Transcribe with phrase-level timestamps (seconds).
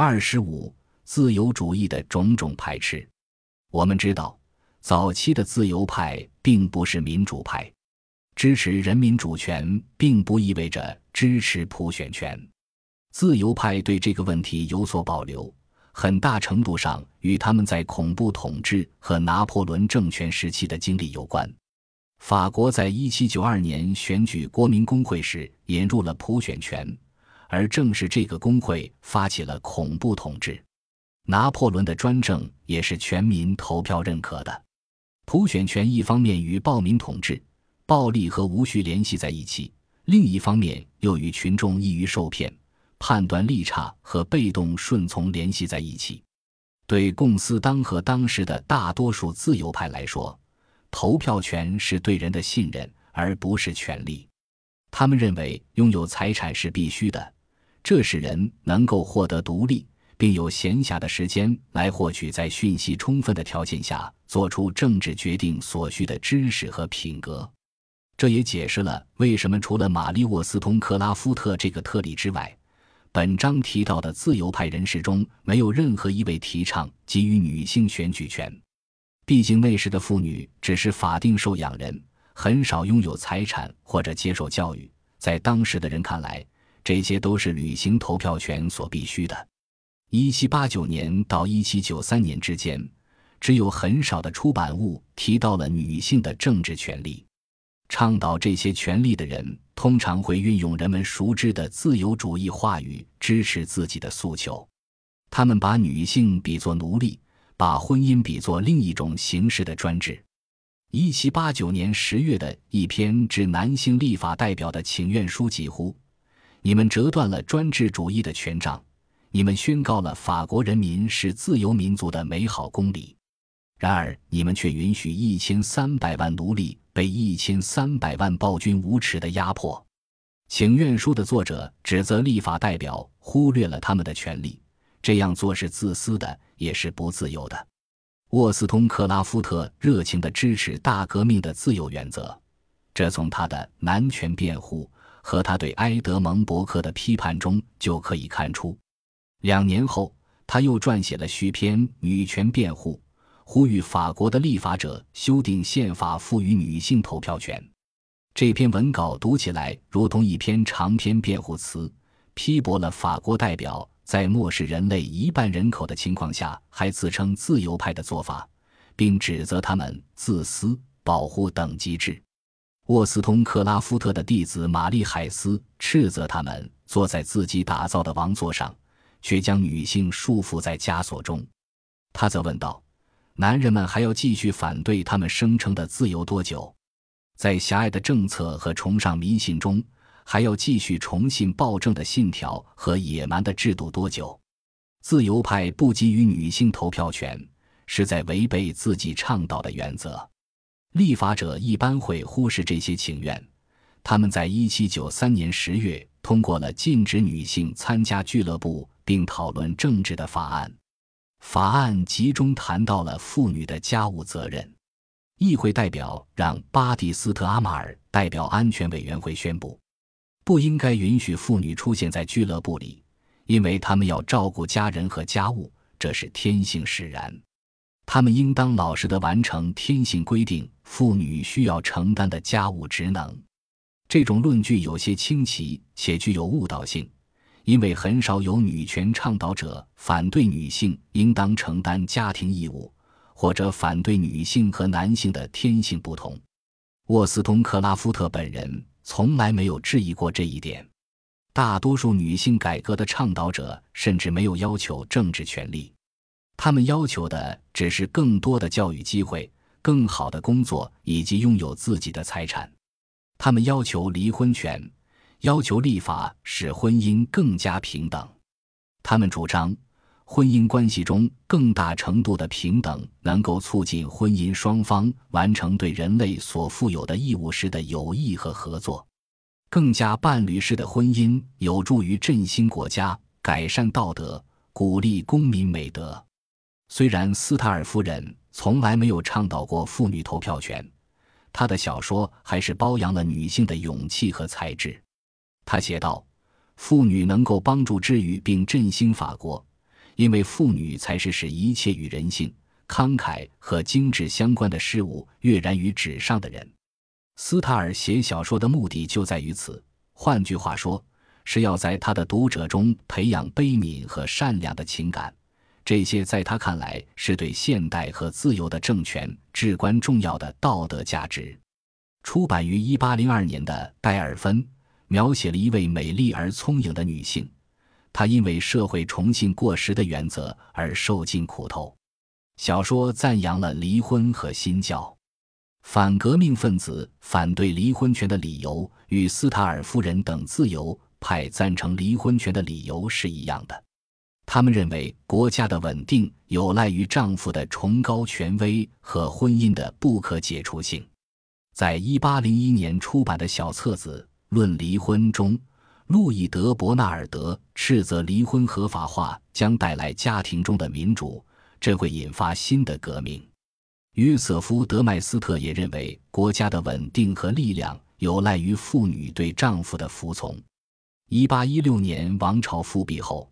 [0.00, 0.72] 二十五，
[1.02, 3.04] 自由主义的种种排斥。
[3.72, 4.38] 我们知道，
[4.80, 7.68] 早期的自由派并不是民主派，
[8.36, 12.40] 支持人民主权并不意味着支持普选权。
[13.10, 15.52] 自由派对这个问题有所保留，
[15.90, 21.52] 很大程度上与他们在恐怖统治和拿破仑政权时期的经历有关。
[22.20, 26.86] 法国在一七九二年选举国民工会时引入了普选权。
[27.48, 30.62] 而正是这个工会发起了恐怖统治，
[31.24, 34.62] 拿破仑的专政也是全民投票认可的。
[35.24, 37.42] 普选权一方面与暴民统治、
[37.84, 39.72] 暴力和无序联系在一起，
[40.04, 42.54] 另一方面又与群众易于受骗、
[42.98, 46.22] 判断力差和被动顺从联系在一起。
[46.86, 50.38] 对共斯当和当时的大多数自由派来说，
[50.90, 54.26] 投票权是对人的信任，而不是权利。
[54.90, 57.34] 他们认为拥有财产是必须的。
[57.88, 59.86] 这使人能够获得独立，
[60.18, 67.50] 并有闲暇的时间来获取在讯息充分的条件下做出政治决定所需的知识和品格。
[68.14, 72.54] 这也解释了为什么除了玛丽沃斯通克拉夫特这个特例之外，
[73.10, 78.54] 本章提到的自由派人士中没有任何一位提倡给予女性选举权。
[79.24, 81.98] 毕竟那时的妇女只是法定受养人，
[82.34, 84.92] 很少拥有财产或者接受教育。
[85.16, 86.44] 在当时的人看来，
[86.82, 89.48] 这些都是履行投票权所必须的。
[90.10, 92.82] 一七八九年到一七九三年之间，
[93.40, 97.24] 只有很少的出版物提到了女性的政治权利。
[97.90, 104.66] 倡导这些权利的人通常会运用人们熟知的自由主义话语支持自己的诉求。
[105.30, 107.18] 他们把女性比作奴隶，
[107.56, 110.22] 把婚姻比作另一种形式的专制。
[110.90, 115.94] 一七八九年十月的一篇致男性立法代表的请愿书几乎。
[116.60, 118.82] 你们折断了专制主义的权杖，
[119.30, 123.16] 你们宣告了法国人民是自由民族的美好公理。
[123.78, 129.82] 然而，你们却允许一千三百万奴隶被一千三百万暴君无耻的压迫。
[130.48, 134.60] 请愿书的作者指责立法代表忽略了他们的权利，
[135.00, 137.66] 这样做是自私的，也是不自由的。
[138.30, 142.36] 沃斯通克拉夫特热情地支持大革命的自由原则，
[142.92, 144.90] 这从他的男权辩护。
[145.22, 148.76] 和他对埃德蒙·伯克的批判中就可以看出。
[149.40, 150.14] 两年后，
[150.46, 152.94] 他又撰写了续篇《女权辩护》，
[153.44, 157.62] 呼吁法国的立法者修订宪法，赋予女性投票权。
[158.34, 161.92] 这篇文稿读起来如同一篇长篇辩护词，
[162.34, 168.48] 批驳了法国代表在漠视人类一半人口的情况下还自称自由派的做法，
[168.94, 172.22] 并指责他们自私、保护等级制。
[172.88, 178.74] 沃斯通克拉夫特的弟子玛丽海斯斥责他们坐在自己打造的王座上，
[179.20, 181.46] 却将女性束缚在枷锁中。
[182.14, 182.82] 他则问道
[183.36, 186.74] ：“男人们还要继续反对他们声称的自由多久？
[187.36, 189.84] 在狭隘的政策和崇尚迷信中，
[190.24, 194.40] 还要继续崇信暴政的信条和野蛮的制度多久？
[195.02, 197.38] 自由派不给予女性投票权，
[197.84, 200.26] 是在违背自己倡导的原则。”
[200.92, 203.42] 立法者一般会忽视这些请愿。
[204.02, 210.72] 他们在一七九三年十月通过了禁止女性参加俱乐部并讨论政治的法案。
[211.40, 214.72] 法案集中谈到了妇女的家务责任。
[215.38, 219.78] 议会代表让巴蒂斯特·阿马尔代表安全委员会宣布，
[220.44, 223.04] 不应该允许妇女出现在俱乐部里，
[223.44, 227.32] 因为他们要照顾家人和家务，这是天性使然。
[228.10, 233.38] 他们应当老实地完成天性规定妇女需要承担的家务职能。
[234.08, 237.06] 这种论据有些清奇且具有误导性，
[237.64, 242.90] 因为很少有女权倡导者反对女性应当承担家庭义务，
[243.34, 246.34] 或者反对女性和男性的天性不同。
[247.08, 250.82] 沃斯通克拉夫特本人从来没有质疑过这一点。
[251.52, 255.92] 大多数女性改革的倡导者甚至没有要求政治权利。
[256.60, 259.48] 他们要求的只是更多的教育机会、
[259.80, 262.70] 更好的工作以及拥有自己的财产。
[263.38, 264.90] 他们要求离婚权，
[265.42, 268.28] 要求立法使婚姻更加平等。
[269.04, 269.74] 他们主张，
[270.24, 279.06] 婚姻关系中更大程度的平等能够促进婚姻双方完成对人类所负有的义务时的友谊和合作。
[279.70, 286.24] 更加伴侣式的婚姻有助于振兴国家、改善道德、鼓励公民美德。
[286.88, 290.84] 虽然斯塔尔夫人从来没有倡导过妇女投票权，
[291.52, 295.00] 她的小说还是褒扬了女性的勇气和才智。
[295.64, 296.26] 她写道
[296.76, 299.64] ：“妇女能够帮助治愈并振兴法国，
[300.16, 302.52] 因为妇女才是使一切与人性、
[302.88, 306.66] 慷慨和精致相关的事物跃然于纸上的人。
[307.36, 309.80] 斯塔尔写小说的目的就在于此，
[310.12, 311.04] 换句话说，
[311.44, 315.32] 是要在他的读者中培养悲悯和善良的情感。
[315.88, 321.58] 这些在他看来是对现代和自由的政权至关重要的道德价值。
[322.22, 324.62] 出版于1802年的《戴尔芬》
[325.06, 327.50] 描写了一位美丽而聪颖的女性，
[328.12, 331.96] 她因为社会崇信过时的原则而受尽苦头。
[332.58, 335.16] 小说赞扬了离婚和新教。
[335.84, 343.84] 反革命分子反对离婚权的理由与斯塔尔夫人等自由派赞成离婚权的理由是一样的。
[344.50, 351.06] 他们认为，国家的稳定有赖于丈夫的崇高权威和婚姻的不可解除性。
[351.74, 355.58] 在一八零一年出版的小册子《论离婚》中，
[356.06, 361.44] 路易德·伯纳尔德斥责离婚合法化将带来家庭中的民主，
[361.78, 363.46] 这会引发新的革命。
[364.14, 370.58] 约瑟夫·德麦斯特也认为，国家的稳定和力量有赖于妇女对丈夫的服从。
[371.28, 373.46] 一八一六年王朝复辟后。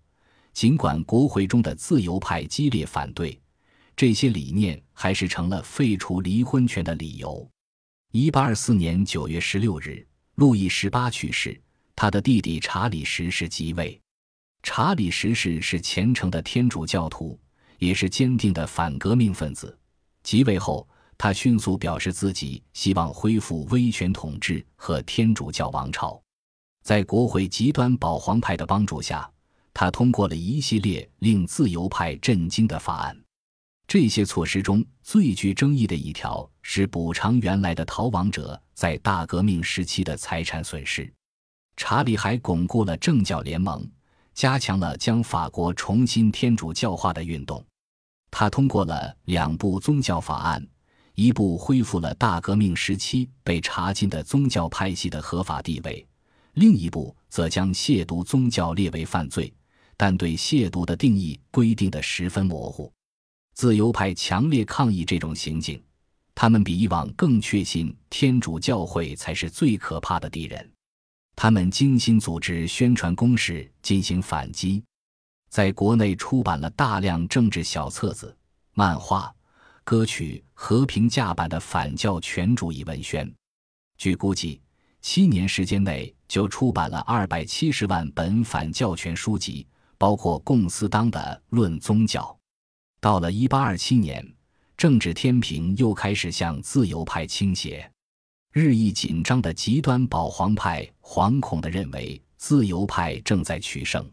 [0.56, 3.38] 尽管国会中的自由派激烈反对，
[3.94, 7.46] 这些理念还是成了废除离婚权的理由。
[8.10, 10.02] 一八二四年九月十六日，
[10.36, 11.60] 路易十八去世，
[11.94, 14.00] 他的弟弟查理十世即位。
[14.62, 17.38] 查理十世是虔诚的天主教徒，
[17.78, 19.78] 也是坚定的反革命分子。
[20.22, 20.88] 即位后，
[21.18, 26.18] 他迅速表示自己希望恢复威权统治和天主教王朝。
[26.82, 29.30] 在国会极端保皇派的帮助下。
[29.78, 33.14] 他通过了一系列令自由派震惊的法案，
[33.86, 41.12] 这些措施中最具争议的一条是补偿原来的逃亡者在大革命时期的财产损失。
[41.76, 43.86] 查理还巩固了政教联盟，
[44.32, 47.62] 加强了将法国重新天主教化的运动。
[48.30, 50.66] 他通过了两部宗教法案，
[51.16, 56.06] 一部恢复了大革命时期被查禁的宗教派系的合法地位，
[56.54, 59.52] 另一部则将亵渎宗教列为犯罪。
[59.96, 62.92] 但对亵渎的定义规定的十分模糊，
[63.54, 65.82] 自由派强烈抗议这种行径，
[66.34, 70.70] 他们比以往更确信天主教会才是最可怕的敌人。
[71.34, 74.82] 他们精心组织宣传攻势进行反击，
[75.48, 78.36] 在国内出版了大量政治小册子、
[78.74, 79.34] 漫画、
[79.84, 83.30] 歌曲和平价版的反教权主义文宣。
[83.96, 84.60] 据估计，
[85.00, 89.66] 七年时间内就出版了二百七十万本反教权书籍。
[89.98, 91.18] 包括共斯当的
[91.56, 92.22] 《论宗教》，
[93.00, 94.34] 到了1827年，
[94.76, 97.90] 政治天平又开始向自由派倾斜。
[98.52, 104.10] 日益紧张的极端保皇派惶恐地认为自由派正在取胜，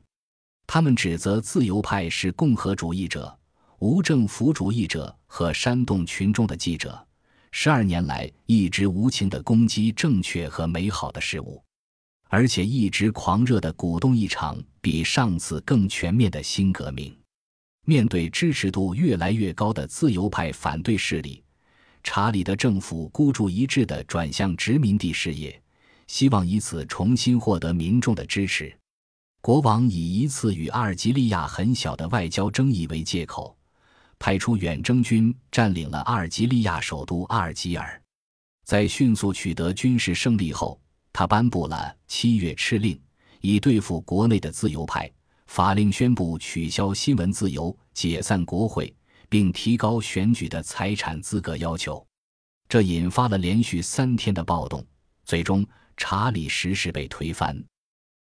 [0.67, 3.37] 他们指责自由派是共和主义者、
[3.79, 7.07] 无政府主义者和煽动群众的记者，
[7.51, 11.63] 十二年来一直无情地攻击正确和美好的事物。
[12.33, 17.15] 而且一直狂热地鼓动一场比上次更全面的新革命。
[17.85, 21.43] 面对支持度越来越高的自由派反对势力，
[22.01, 25.61] 查理的政府孤注一掷地转向殖民地事业，
[26.07, 28.75] 希望以此重新获得民众的支持。
[29.39, 33.55] 国王以一次与阿尔及利亚很小的外交争议为借口，
[34.17, 38.01] 派出远征军占领了阿尔及利亚首都阿尔及尔。
[38.65, 40.81] 在迅速取得军事胜利后，
[41.13, 42.99] 他颁布了七月敕令，
[43.39, 45.09] 以对付国内的自由派。
[45.45, 48.91] 法令宣布取消新闻自由、解散国会，
[49.29, 52.03] 并提高选举的财产资格要求。
[52.67, 54.83] 这引发了连续三天的暴动，
[55.25, 55.63] 最终
[55.95, 57.63] 查理十世被推翻。